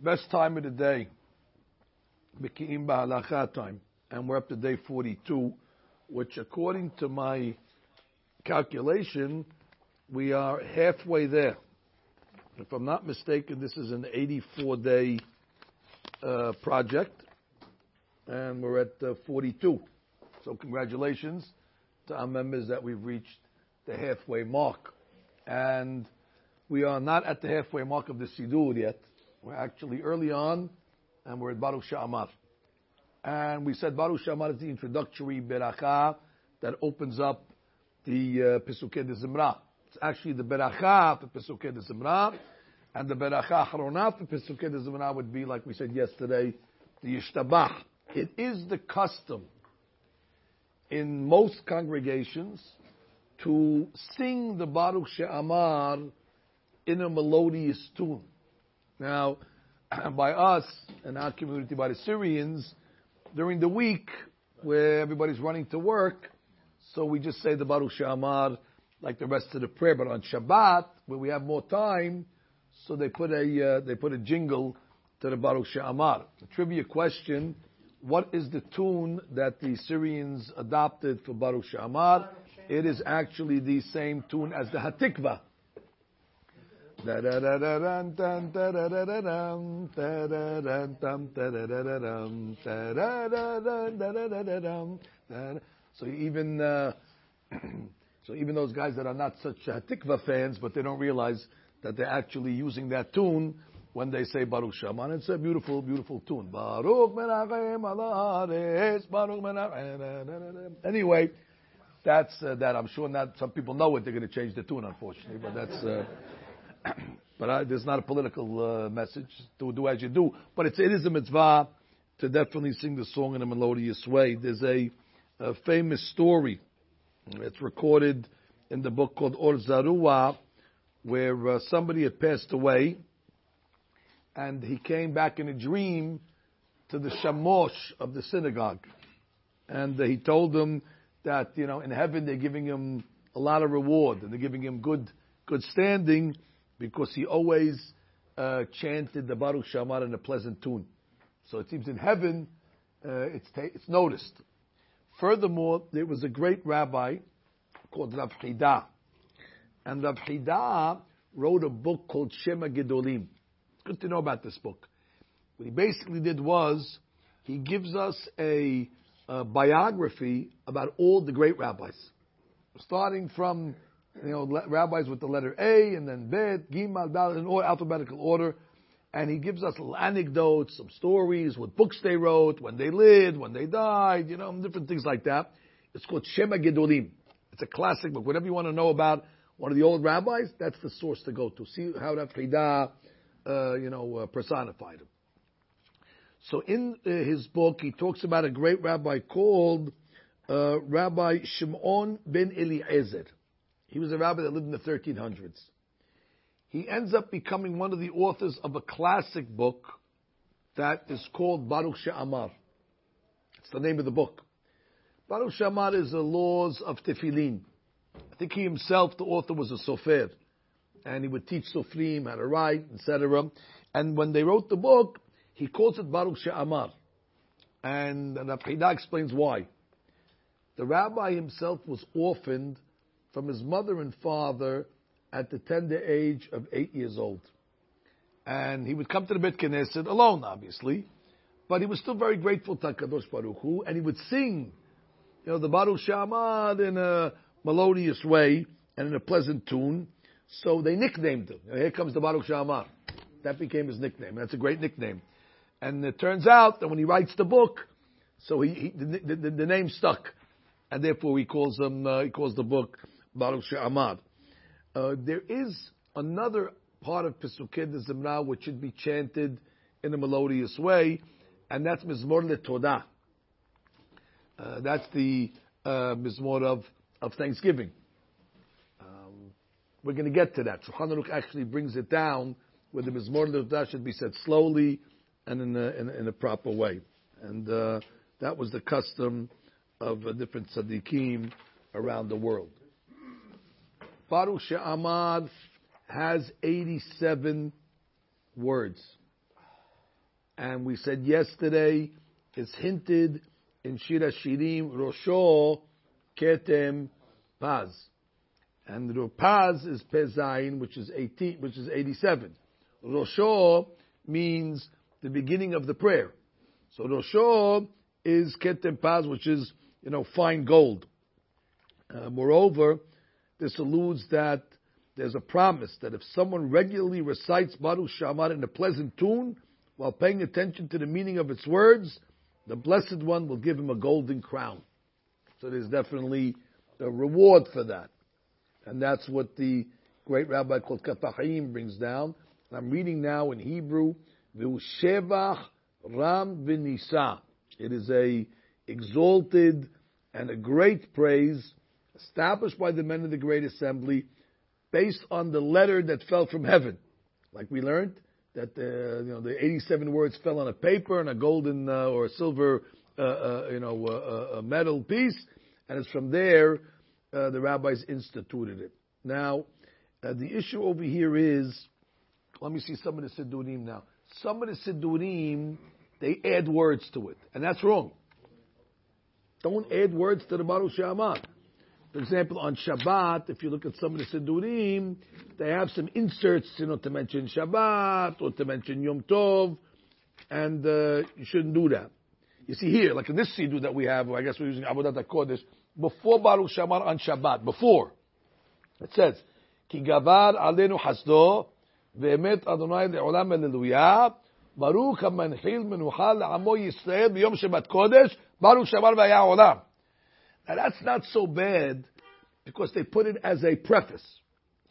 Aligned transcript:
Best 0.00 0.30
time 0.30 0.56
of 0.56 0.62
the 0.62 0.70
day. 0.70 1.08
Beki'im 2.40 2.86
Ba'alacha 2.86 3.52
time. 3.52 3.80
And 4.10 4.28
we're 4.28 4.36
up 4.36 4.48
to 4.48 4.56
day 4.56 4.76
42, 4.86 5.52
which 6.08 6.38
according 6.38 6.92
to 6.98 7.08
my 7.08 7.54
calculation, 8.44 9.44
we 10.12 10.32
are 10.32 10.62
halfway 10.62 11.26
there. 11.26 11.56
If 12.56 12.72
I'm 12.72 12.84
not 12.84 13.06
mistaken, 13.06 13.60
this 13.60 13.76
is 13.76 13.90
an 13.90 14.06
84 14.12 14.76
day 14.78 15.18
uh, 16.22 16.52
project, 16.62 17.22
and 18.26 18.62
we're 18.62 18.80
at 18.80 19.02
uh, 19.02 19.14
42. 19.26 19.80
So 20.44 20.54
congratulations 20.54 21.46
to 22.06 22.16
our 22.16 22.26
members 22.26 22.68
that 22.68 22.82
we've 22.82 23.02
reached 23.02 23.38
the 23.86 23.96
halfway 23.96 24.44
mark. 24.44 24.94
And 25.46 26.06
we 26.68 26.84
are 26.84 27.00
not 27.00 27.24
at 27.24 27.40
the 27.40 27.48
halfway 27.48 27.82
mark 27.82 28.08
of 28.08 28.18
the 28.18 28.26
Sidur 28.26 28.76
yet. 28.76 28.98
We're 29.42 29.54
actually 29.54 30.02
early 30.02 30.30
on, 30.30 30.68
and 31.24 31.40
we're 31.40 31.52
at 31.52 31.60
Baruch 31.60 31.84
Sha'amar. 31.90 32.28
And 33.24 33.64
we 33.64 33.74
said 33.74 33.96
Baruch 33.96 34.20
Sha'amar 34.26 34.54
is 34.54 34.60
the 34.60 34.68
introductory 34.68 35.40
beracha 35.40 36.16
that 36.60 36.74
opens 36.82 37.20
up 37.20 37.44
the 38.04 38.60
uh, 38.64 38.68
Pesukei 38.68 39.06
de 39.06 39.14
Zimra. 39.14 39.58
It's 39.88 39.98
actually 40.02 40.34
the 40.34 40.42
beracha 40.42 41.20
for 41.20 41.26
Pesukei 41.26 41.72
de 41.72 41.80
Zimra, 41.80 42.36
and 42.94 43.08
the 43.08 43.14
beracha 43.14 43.66
Haronah 43.66 44.18
for 44.18 44.24
Pesukei 44.24 44.70
de 44.70 44.78
Zimra 44.78 45.14
would 45.14 45.32
be, 45.32 45.44
like 45.44 45.64
we 45.64 45.72
said 45.72 45.92
yesterday, 45.92 46.52
the 47.02 47.16
Yishtabach. 47.16 47.74
It 48.14 48.30
is 48.36 48.66
the 48.68 48.78
custom 48.78 49.44
in 50.90 51.26
most 51.26 51.64
congregations 51.66 52.62
to 53.44 53.86
sing 54.16 54.58
the 54.58 54.66
Baruch 54.66 55.08
She'amar 55.08 55.98
in 56.88 57.02
a 57.02 57.08
melodious 57.08 57.78
tune. 57.96 58.22
Now, 58.98 59.36
by 60.16 60.32
us 60.32 60.64
and 61.04 61.18
our 61.18 61.30
community, 61.32 61.74
by 61.74 61.88
the 61.88 61.94
Syrians, 61.96 62.74
during 63.36 63.60
the 63.60 63.68
week 63.68 64.08
where 64.62 65.00
everybody's 65.00 65.38
running 65.38 65.66
to 65.66 65.78
work, 65.78 66.30
so 66.94 67.04
we 67.04 67.20
just 67.20 67.42
say 67.42 67.54
the 67.54 67.66
Baruch 67.66 67.92
She'amar 67.92 68.56
like 69.02 69.18
the 69.18 69.26
rest 69.26 69.48
of 69.52 69.60
the 69.60 69.68
prayer. 69.68 69.94
But 69.94 70.08
on 70.08 70.22
Shabbat, 70.22 70.86
where 71.04 71.18
we 71.18 71.28
have 71.28 71.42
more 71.42 71.62
time, 71.62 72.24
so 72.86 72.96
they 72.96 73.10
put 73.10 73.30
a 73.30 73.76
uh, 73.76 73.80
they 73.80 73.94
put 73.94 74.14
a 74.14 74.18
jingle 74.18 74.74
to 75.20 75.28
the 75.28 75.36
Baruch 75.36 75.66
She'amar. 75.66 76.24
A 76.42 76.54
trivia 76.54 76.84
question: 76.84 77.54
What 78.00 78.30
is 78.32 78.48
the 78.48 78.62
tune 78.74 79.20
that 79.32 79.60
the 79.60 79.76
Syrians 79.76 80.50
adopted 80.56 81.20
for 81.26 81.34
Baruch 81.34 81.66
She'amar? 81.66 82.30
It 82.70 82.86
is 82.86 83.02
actually 83.04 83.60
the 83.60 83.82
same 83.82 84.24
tune 84.30 84.54
as 84.54 84.70
the 84.72 84.78
Hatikva. 84.78 85.40
So 95.94 96.06
even 96.06 96.60
uh, 96.60 96.92
so 98.26 98.34
even 98.34 98.54
those 98.54 98.72
guys 98.72 98.96
that 98.96 99.06
are 99.06 99.14
not 99.14 99.34
such 99.42 99.56
Hatikva 99.66 100.24
fans, 100.26 100.58
but 100.60 100.74
they 100.74 100.82
don't 100.82 100.98
realize 100.98 101.46
that 101.82 101.96
they're 101.96 102.06
actually 102.06 102.52
using 102.52 102.88
that 102.88 103.12
tune 103.12 103.54
when 103.92 104.10
they 104.10 104.24
say 104.24 104.44
Baruch 104.44 104.74
Shaman. 104.74 105.12
It's 105.12 105.28
a 105.28 105.38
beautiful, 105.38 105.82
beautiful 105.82 106.20
tune. 106.26 106.50
Baruch 106.50 107.14
Baruch 107.14 107.50
Anyway, 110.84 111.30
that's 112.04 112.42
uh, 112.42 112.56
that. 112.56 112.74
I'm 112.74 112.88
sure 112.88 113.08
not 113.08 113.38
some 113.38 113.50
people 113.50 113.74
know 113.74 113.96
it. 113.96 114.04
They're 114.04 114.12
going 114.12 114.26
to 114.28 114.34
change 114.34 114.56
the 114.56 114.64
tune, 114.64 114.84
unfortunately, 114.84 115.38
but 115.40 115.54
that's. 115.54 115.84
Uh, 115.84 116.04
but 117.38 117.50
I, 117.50 117.64
there's 117.64 117.84
not 117.84 117.98
a 117.98 118.02
political 118.02 118.86
uh, 118.86 118.88
message 118.88 119.30
to 119.58 119.72
do 119.72 119.88
as 119.88 120.02
you 120.02 120.08
do. 120.08 120.34
But 120.56 120.66
it's, 120.66 120.78
it 120.78 120.92
is 120.92 121.04
a 121.04 121.10
mitzvah 121.10 121.68
to 122.18 122.28
definitely 122.28 122.72
sing 122.72 122.96
the 122.96 123.04
song 123.06 123.34
in 123.34 123.42
a 123.42 123.46
melodious 123.46 124.04
way. 124.06 124.34
There's 124.34 124.62
a, 124.62 124.90
a 125.38 125.54
famous 125.66 126.10
story. 126.10 126.60
It's 127.28 127.60
recorded 127.62 128.26
in 128.70 128.82
the 128.82 128.90
book 128.90 129.14
called 129.14 129.36
Or 129.38 129.54
Zarua, 129.56 130.36
where 131.02 131.48
uh, 131.48 131.58
somebody 131.68 132.02
had 132.02 132.18
passed 132.18 132.52
away, 132.52 132.96
and 134.34 134.62
he 134.62 134.78
came 134.78 135.12
back 135.12 135.38
in 135.38 135.48
a 135.48 135.54
dream 135.54 136.20
to 136.90 136.98
the 136.98 137.10
shamosh 137.22 137.70
of 138.00 138.14
the 138.14 138.22
synagogue, 138.22 138.86
and 139.68 140.00
uh, 140.00 140.04
he 140.04 140.16
told 140.16 140.52
them 140.52 140.82
that 141.24 141.52
you 141.56 141.66
know 141.66 141.80
in 141.80 141.90
heaven 141.90 142.24
they're 142.24 142.36
giving 142.36 142.64
him 142.64 143.04
a 143.34 143.38
lot 143.38 143.62
of 143.62 143.70
reward 143.70 144.22
and 144.22 144.32
they're 144.32 144.38
giving 144.38 144.62
him 144.62 144.80
good 144.80 145.10
good 145.46 145.62
standing 145.64 146.34
because 146.78 147.12
he 147.14 147.26
always 147.26 147.92
uh, 148.36 148.64
chanted 148.80 149.26
the 149.26 149.34
Baruch 149.34 149.66
Shamar 149.72 150.04
in 150.04 150.14
a 150.14 150.18
pleasant 150.18 150.62
tune. 150.62 150.86
So 151.46 151.58
it 151.58 151.70
seems 151.70 151.88
in 151.88 151.96
heaven 151.96 152.48
uh, 153.04 153.28
it's 153.28 153.50
ta- 153.54 153.62
it's 153.62 153.88
noticed. 153.88 154.32
Furthermore, 155.20 155.82
there 155.92 156.06
was 156.06 156.24
a 156.24 156.28
great 156.28 156.64
rabbi 156.64 157.16
called 157.90 158.16
Rav 158.16 158.30
Hida, 158.42 158.84
and 159.84 160.02
Rav 160.02 160.16
Hida 160.16 161.00
wrote 161.34 161.64
a 161.64 161.68
book 161.68 162.06
called 162.08 162.32
Shem 162.42 162.60
HaGedolim. 162.60 163.26
Good 163.84 164.00
to 164.02 164.08
know 164.08 164.18
about 164.18 164.42
this 164.42 164.58
book. 164.58 164.88
What 165.56 165.64
he 165.64 165.70
basically 165.70 166.20
did 166.20 166.40
was 166.40 166.98
he 167.44 167.58
gives 167.58 167.94
us 167.96 168.16
a 168.38 168.88
uh, 169.28 169.44
biography 169.44 170.50
about 170.66 170.94
all 170.98 171.24
the 171.24 171.32
great 171.32 171.58
rabbis, 171.58 171.96
starting 172.80 173.28
from 173.34 173.74
you 174.24 174.30
know 174.30 174.62
rabbis 174.66 175.08
with 175.08 175.20
the 175.20 175.26
letter 175.26 175.54
A 175.58 175.94
and 175.94 176.08
then 176.08 176.28
Bet, 176.28 176.70
Gimal, 176.70 177.12
Dal 177.12 177.32
in 177.36 177.46
alphabetical 177.46 178.20
order, 178.20 178.56
and 179.12 179.30
he 179.30 179.38
gives 179.38 179.62
us 179.62 179.74
little 179.78 179.96
anecdotes, 179.96 180.76
some 180.76 180.90
stories, 180.90 181.56
what 181.56 181.76
books 181.76 181.98
they 182.02 182.16
wrote, 182.16 182.60
when 182.60 182.76
they 182.76 182.90
lived, 182.90 183.36
when 183.36 183.52
they 183.52 183.66
died, 183.66 184.28
you 184.28 184.36
know, 184.36 184.52
different 184.60 184.88
things 184.88 185.04
like 185.04 185.24
that. 185.24 185.50
It's 185.94 186.04
called 186.04 186.26
Shem 186.26 186.50
HaGedolim. 186.50 187.10
It's 187.52 187.62
a 187.62 187.66
classic 187.66 188.12
book. 188.12 188.26
Whatever 188.26 188.46
you 188.46 188.52
want 188.52 188.68
to 188.68 188.72
know 188.72 188.88
about 188.90 189.24
one 189.56 189.72
of 189.72 189.76
the 189.76 189.82
old 189.82 190.04
rabbis, 190.04 190.48
that's 190.60 190.78
the 190.82 190.90
source 190.90 191.22
to 191.24 191.32
go 191.32 191.48
to. 191.48 191.66
See 191.66 191.92
how 191.98 192.14
Rav 192.14 192.28
Hida, 192.32 192.90
uh, 193.46 193.74
you 193.74 193.90
know, 193.90 194.16
uh, 194.16 194.26
personified 194.26 195.00
him. 195.00 195.08
So 196.50 196.60
in 196.60 196.96
uh, 197.04 197.10
his 197.10 197.46
book, 197.48 197.80
he 197.80 197.90
talks 197.90 198.22
about 198.24 198.44
a 198.44 198.50
great 198.50 198.82
rabbi 198.82 199.18
called 199.18 199.92
uh, 200.48 200.80
Rabbi 200.80 201.38
Shimon 201.44 202.18
ben 202.26 202.52
Eliezer. 202.56 203.26
He 203.88 203.98
was 203.98 204.12
a 204.12 204.18
rabbi 204.18 204.42
that 204.42 204.52
lived 204.52 204.66
in 204.66 204.72
the 204.72 204.78
1300s. 204.78 205.60
He 206.68 206.88
ends 206.88 207.14
up 207.14 207.30
becoming 207.30 207.78
one 207.78 207.92
of 207.92 207.98
the 207.98 208.10
authors 208.10 208.58
of 208.62 208.76
a 208.76 208.80
classic 208.80 209.48
book 209.48 209.86
that 210.76 211.04
is 211.08 211.26
called 211.32 211.68
Baruch 211.68 211.96
She'amar. 211.96 212.52
It's 213.58 213.70
the 213.70 213.80
name 213.80 213.98
of 213.98 214.04
the 214.04 214.10
book. 214.10 214.42
Baruch 215.28 215.54
She'amar 215.54 215.94
is 215.94 216.12
the 216.12 216.20
laws 216.20 216.82
of 216.84 216.98
Tefillin. 216.98 217.60
I 218.14 218.36
think 218.38 218.52
he 218.52 218.62
himself, 218.62 219.16
the 219.16 219.24
author, 219.24 219.54
was 219.54 219.72
a 219.72 219.90
sofer. 219.90 220.30
And 221.06 221.24
he 221.24 221.28
would 221.28 221.48
teach 221.48 221.64
sofrim 221.74 222.28
how 222.28 222.36
to 222.36 222.46
write, 222.46 222.84
etc. 222.94 223.50
And 223.94 224.16
when 224.16 224.32
they 224.32 224.42
wrote 224.42 224.68
the 224.68 224.76
book, 224.76 225.18
he 225.54 225.66
calls 225.66 225.98
it 225.98 226.12
Baruch 226.12 226.38
She'amar. 226.38 226.92
And, 227.82 228.36
and 228.36 228.50
Abhida 228.50 228.92
explains 228.92 229.32
why. 229.32 229.66
The 230.76 230.84
rabbi 230.84 231.32
himself 231.32 231.80
was 231.86 232.04
orphaned 232.14 232.78
from 233.38 233.46
his 233.46 233.62
mother 233.62 234.00
and 234.00 234.12
father 234.20 234.84
at 235.32 235.48
the 235.48 235.60
tender 235.60 235.96
age 235.96 236.48
of 236.52 236.66
eight 236.72 236.92
years 236.92 237.16
old. 237.18 237.40
And 238.44 238.84
he 238.84 238.94
would 238.94 239.08
come 239.08 239.28
to 239.28 239.34
the 239.34 239.38
Bet 239.38 239.58
Knesset 239.58 240.08
alone, 240.08 240.42
obviously, 240.42 241.06
but 241.68 241.80
he 241.80 241.86
was 241.86 242.00
still 242.00 242.16
very 242.16 242.36
grateful 242.36 242.74
to 242.74 242.92
HaKadosh 242.92 243.30
Baruch 243.30 243.58
Hu, 243.60 243.84
and 243.86 243.94
he 243.94 244.00
would 244.00 244.16
sing, 244.28 244.72
you 245.46 245.52
know, 245.52 245.58
the 245.58 245.68
Baruch 245.68 246.00
She'amar 246.00 246.82
in 246.82 246.96
a 246.96 247.32
melodious 247.62 248.20
way 248.24 248.66
and 248.96 249.06
in 249.06 249.14
a 249.14 249.20
pleasant 249.20 249.68
tune. 249.68 250.08
So 250.62 250.82
they 250.82 250.96
nicknamed 250.96 251.50
him. 251.50 251.60
Here 251.72 251.92
comes 251.92 252.14
the 252.14 252.20
Baruch 252.20 252.46
She'amar. 252.46 252.86
That 253.44 253.60
became 253.60 253.86
his 253.86 254.00
nickname. 254.00 254.34
That's 254.34 254.54
a 254.54 254.56
great 254.56 254.80
nickname. 254.80 255.22
And 255.80 256.04
it 256.04 256.18
turns 256.18 256.48
out 256.48 256.80
that 256.80 256.88
when 256.88 256.98
he 256.98 257.04
writes 257.04 257.30
the 257.36 257.44
book, 257.44 257.86
so 258.48 258.62
he, 258.62 258.74
he 258.74 258.88
the, 258.90 259.36
the, 259.36 259.50
the, 259.50 259.66
name 259.66 259.90
stuck, 259.90 260.34
and 260.90 261.04
therefore 261.04 261.38
he 261.38 261.44
calls 261.44 261.76
them 261.76 262.04
uh, 262.04 262.24
he 262.24 262.30
calls 262.30 262.56
the 262.56 262.64
book 262.64 262.98
Baruch 263.34 263.64
She'amar. 263.64 264.18
Uh, 264.94 265.14
there 265.18 265.42
is 265.48 265.76
another 266.16 266.72
part 267.00 267.24
of 267.24 267.38
Pesukei 267.40 267.90
de 267.90 268.00
Zimra 268.00 268.44
which 268.44 268.62
should 268.64 268.80
be 268.80 268.92
chanted 268.92 269.60
in 270.02 270.14
a 270.14 270.16
melodious 270.16 270.76
way, 270.78 271.20
and 271.70 271.84
that's 271.84 272.02
Mizmor 272.04 272.42
LeTodah. 272.42 273.04
Uh, 274.58 274.80
that's 274.80 275.06
the 275.14 275.52
uh, 275.84 276.14
Mizmor 276.14 276.64
of, 276.64 276.84
of 277.22 277.32
Thanksgiving. 277.34 277.90
Um, 279.00 279.52
we're 280.02 280.14
going 280.14 280.24
to 280.24 280.30
get 280.30 280.54
to 280.56 280.64
that. 280.64 280.80
So 280.84 280.92
Aruch 280.92 281.30
actually 281.30 281.64
brings 281.64 281.96
it 281.96 282.10
down 282.10 282.56
where 282.90 283.04
the 283.04 283.10
Mizmor 283.10 283.48
LeTodah 283.48 283.90
should 283.90 284.04
be 284.04 284.12
said 284.12 284.32
slowly 284.44 285.00
and 285.46 285.60
in 285.60 285.76
a, 285.76 285.90
in 285.90 286.10
in 286.10 286.28
a 286.28 286.32
proper 286.32 286.70
way. 286.70 287.00
And 287.42 287.68
uh, 287.68 288.00
that 288.40 288.56
was 288.56 288.70
the 288.70 288.80
custom 288.80 289.48
of 290.00 290.26
uh, 290.26 290.32
different 290.32 290.68
tzaddikim 290.76 291.52
around 291.94 292.28
the 292.28 292.36
world. 292.36 292.70
Baruch 294.28 294.60
She'amar 294.62 295.48
has 296.06 296.50
87 296.62 297.72
words. 298.56 299.02
And 300.56 300.84
we 300.84 300.96
said 300.96 301.22
yesterday 301.24 302.10
it's 302.54 302.74
hinted 302.76 303.40
in 303.84 303.98
Shir 303.98 304.20
HaShirim, 304.20 304.90
Rosho 304.90 305.80
Ketem 306.38 307.08
Paz. 307.60 307.94
And 308.86 309.36
Paz 309.36 309.84
is 309.84 310.02
Pezain, 310.12 310.78
which 310.78 310.96
is 310.96 311.10
18, 311.14 311.60
which 311.60 311.76
is 311.76 311.88
87. 311.88 312.56
Rosho 313.04 313.88
means 314.26 314.88
the 315.22 315.30
beginning 315.30 315.74
of 315.74 315.86
the 315.86 315.94
prayer. 315.94 316.32
So 316.96 317.04
Rosho 317.04 317.86
is 318.24 318.56
Ketem 318.60 319.00
Paz, 319.00 319.26
which 319.26 319.46
is, 319.46 319.72
you 320.02 320.10
know, 320.10 320.24
fine 320.34 320.64
gold. 320.64 321.06
Uh, 322.12 322.30
moreover, 322.30 322.98
this 323.58 323.78
alludes 323.78 324.24
that 324.30 324.62
there's 325.16 325.34
a 325.34 325.40
promise 325.40 325.94
that 326.00 326.14
if 326.14 326.22
someone 326.34 326.70
regularly 326.70 327.20
recites 327.20 327.74
Baruch 327.76 328.10
Shamar 328.20 328.52
in 328.52 328.62
a 328.62 328.68
pleasant 328.68 329.16
tune, 329.16 329.56
while 329.96 330.12
paying 330.12 330.42
attention 330.42 330.88
to 330.90 330.98
the 330.98 331.06
meaning 331.06 331.38
of 331.38 331.50
its 331.50 331.66
words, 331.66 332.20
the 332.68 332.76
Blessed 332.76 333.22
One 333.22 333.48
will 333.48 333.56
give 333.56 333.78
him 333.78 333.90
a 333.90 333.96
golden 333.96 334.40
crown. 334.40 334.80
So 335.60 335.70
there's 335.70 335.88
definitely 335.88 336.54
a 337.00 337.10
reward 337.10 337.64
for 337.72 337.82
that. 337.84 338.10
And 338.86 339.02
that's 339.02 339.28
what 339.28 339.56
the 339.56 339.86
great 340.24 340.48
rabbi 340.48 340.78
called 340.78 341.02
Kaf 341.02 341.18
HaChaim 341.18 341.72
brings 341.72 341.96
down. 341.96 342.34
I'm 342.70 342.90
reading 342.90 343.20
now 343.20 343.50
in 343.50 343.58
Hebrew, 343.58 344.14
V'ushevach 344.56 345.64
ram 346.04 346.64
v'nisa. 346.64 347.40
It 347.78 347.92
is 347.92 348.08
a 348.10 348.46
exalted 348.86 349.88
and 350.32 350.50
a 350.50 350.56
great 350.56 351.12
praise 351.12 351.72
established 352.22 352.78
by 352.78 352.92
the 352.92 353.02
men 353.02 353.24
of 353.24 353.30
the 353.30 353.36
Great 353.36 353.64
Assembly 353.64 354.26
based 354.92 355.24
on 355.30 355.52
the 355.52 355.60
letter 355.60 356.02
that 356.02 356.22
fell 356.24 356.46
from 356.46 356.64
heaven. 356.64 356.98
Like 357.52 357.66
we 357.70 357.80
learned, 357.80 358.14
that 358.54 358.74
the, 358.74 359.22
you 359.24 359.32
know, 359.32 359.40
the 359.40 359.64
87 359.64 360.12
words 360.12 360.36
fell 360.42 360.58
on 360.58 360.68
a 360.68 360.72
paper 360.72 361.20
and 361.20 361.28
a 361.28 361.34
golden 361.34 361.88
uh, 361.88 362.06
or 362.06 362.26
a 362.26 362.28
silver, 362.30 362.82
uh, 363.18 363.22
uh, 363.22 363.68
you 363.70 363.80
know, 363.80 364.06
uh, 364.06 364.58
uh, 364.58 364.62
metal 364.62 365.02
piece, 365.02 365.38
and 365.88 365.98
it's 365.98 366.10
from 366.10 366.30
there 366.30 366.80
uh, 367.32 367.50
the 367.50 367.60
rabbis 367.60 368.04
instituted 368.08 368.80
it. 368.80 368.92
Now, 369.22 369.64
the 370.22 370.56
issue 370.56 370.82
over 370.82 371.02
here 371.02 371.36
is, 371.36 371.78
let 372.60 372.72
me 372.72 372.80
see 372.80 372.96
some 372.96 373.18
of 373.18 373.24
the 373.24 373.30
Siddurim 373.30 373.84
now. 373.84 374.02
Some 374.42 374.62
of 374.62 374.68
the 374.68 374.74
Siddurim, 374.90 375.76
they 376.20 376.38
add 376.44 376.66
words 376.66 377.08
to 377.14 377.28
it, 377.28 377.38
and 377.54 377.62
that's 377.62 377.82
wrong. 377.84 378.10
Don't 379.62 379.90
add 379.92 380.12
words 380.12 380.44
to 380.48 380.56
the 380.56 380.64
Baruch 380.64 380.92
She'amar. 380.92 381.38
For 382.12 382.20
example, 382.20 382.58
on 382.58 382.74
Shabbat, 382.74 383.50
if 383.50 383.62
you 383.62 383.68
look 383.68 383.84
at 383.84 383.94
some 383.96 384.14
of 384.14 384.18
the 384.18 384.24
Siddurim, 384.24 385.16
they 385.58 385.68
have 385.68 385.90
some 385.90 386.08
inserts, 386.14 386.66
you 386.78 386.86
know, 386.86 386.96
to 386.96 387.10
mention 387.10 387.48
Shabbat 387.54 388.40
or 388.40 388.50
to 388.52 388.64
mention 388.64 389.02
Yom 389.02 389.22
Tov, 389.22 389.76
and 390.50 390.84
uh, 390.86 391.28
you 391.36 391.44
shouldn't 391.44 391.74
do 391.74 391.90
that. 391.90 392.10
You 392.66 392.74
see 392.74 392.90
here, 392.90 393.12
like 393.12 393.28
in 393.28 393.36
this 393.36 393.54
Siddur 393.58 393.82
that 393.82 393.94
we 393.94 394.06
have, 394.06 394.30
I 394.30 394.40
guess 394.40 394.58
we're 394.58 394.68
using 394.68 394.84
Avodat 394.84 395.22
HaKodesh, 395.22 395.60
before 396.00 396.40
Baruch 396.40 396.70
Shamar 396.70 397.06
on 397.06 397.18
Shabbat, 397.18 397.64
before, 397.64 398.12
it 399.00 399.10
says, 399.12 399.34
Ki 399.90 400.00
gavar 400.00 400.54
alenu 400.54 400.98
hasdo, 400.98 401.66
ve'emet 402.18 402.66
Adonai 402.66 403.08
le'olam 403.08 403.50
hallelujah, 403.50 404.34
Baruch 404.78 405.18
ha-manchil 405.20 405.84
menuchal 405.84 406.40
la'amo 406.40 406.78
Yisrael 406.78 407.28
b'yom 407.30 407.62
Shabbat 407.62 407.86
Kodesh, 407.88 408.34
Baruch 408.58 408.88
Shamar 408.88 409.14
v'aya 409.14 409.40
olam. 409.40 409.82
Now 410.68 410.76
that's 410.76 411.02
not 411.02 411.24
so 411.32 411.46
bad 411.46 412.04
because 412.64 412.92
they 412.92 413.02
put 413.02 413.26
it 413.26 413.36
as 413.42 413.64
a 413.64 413.74
preface. 413.76 414.24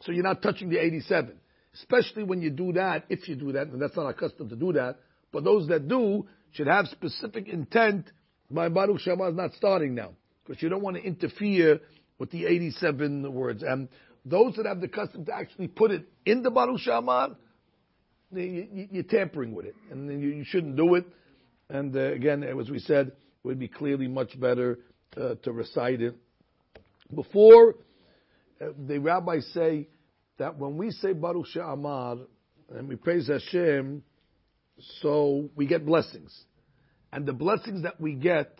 So 0.02 0.12
you're 0.12 0.24
not 0.24 0.42
touching 0.42 0.68
the 0.68 0.78
87. 0.78 1.38
Especially 1.74 2.24
when 2.24 2.42
you 2.42 2.50
do 2.50 2.72
that, 2.72 3.04
if 3.08 3.28
you 3.28 3.36
do 3.36 3.52
that, 3.52 3.68
and 3.68 3.80
that's 3.80 3.96
not 3.96 4.06
our 4.06 4.12
custom 4.12 4.48
to 4.48 4.56
do 4.56 4.72
that, 4.72 4.96
but 5.32 5.44
those 5.44 5.68
that 5.68 5.86
do 5.86 6.26
should 6.52 6.66
have 6.66 6.86
specific 6.88 7.46
intent 7.48 8.10
by 8.50 8.68
Baruch 8.68 9.00
Shema 9.00 9.28
is 9.28 9.36
not 9.36 9.52
starting 9.52 9.94
now. 9.94 10.12
Because 10.44 10.62
you 10.62 10.68
don't 10.68 10.82
want 10.82 10.96
to 10.96 11.02
interfere 11.02 11.80
with 12.18 12.30
the 12.30 12.46
87 12.46 13.32
words. 13.32 13.62
And 13.62 13.88
those 14.24 14.56
that 14.56 14.66
have 14.66 14.80
the 14.80 14.88
custom 14.88 15.24
to 15.26 15.34
actually 15.34 15.68
put 15.68 15.90
it 15.90 16.06
in 16.24 16.42
the 16.42 16.50
Baruch 16.50 16.80
Shema, 16.80 17.28
you're 18.32 19.02
tampering 19.04 19.54
with 19.54 19.66
it. 19.66 19.74
And 19.90 20.20
you 20.20 20.44
shouldn't 20.44 20.76
do 20.76 20.94
it. 20.94 21.06
And 21.68 21.94
uh, 21.94 22.12
again, 22.12 22.42
as 22.42 22.70
we 22.70 22.78
said, 22.78 23.08
it 23.08 23.14
would 23.44 23.58
be 23.58 23.68
clearly 23.68 24.08
much 24.08 24.38
better 24.40 24.78
to 25.14 25.52
recite 25.52 26.00
it. 26.00 26.14
Before, 27.14 27.74
uh, 28.60 28.66
the 28.86 28.98
rabbis 28.98 29.46
say 29.54 29.88
that 30.38 30.58
when 30.58 30.76
we 30.76 30.90
say 30.90 31.12
Baruch 31.12 31.46
She'amar, 31.46 32.18
and 32.70 32.88
we 32.88 32.96
praise 32.96 33.28
Hashem, 33.28 34.02
so 35.00 35.48
we 35.56 35.66
get 35.66 35.86
blessings. 35.86 36.36
And 37.12 37.24
the 37.24 37.32
blessings 37.32 37.82
that 37.84 38.00
we 38.00 38.14
get 38.14 38.58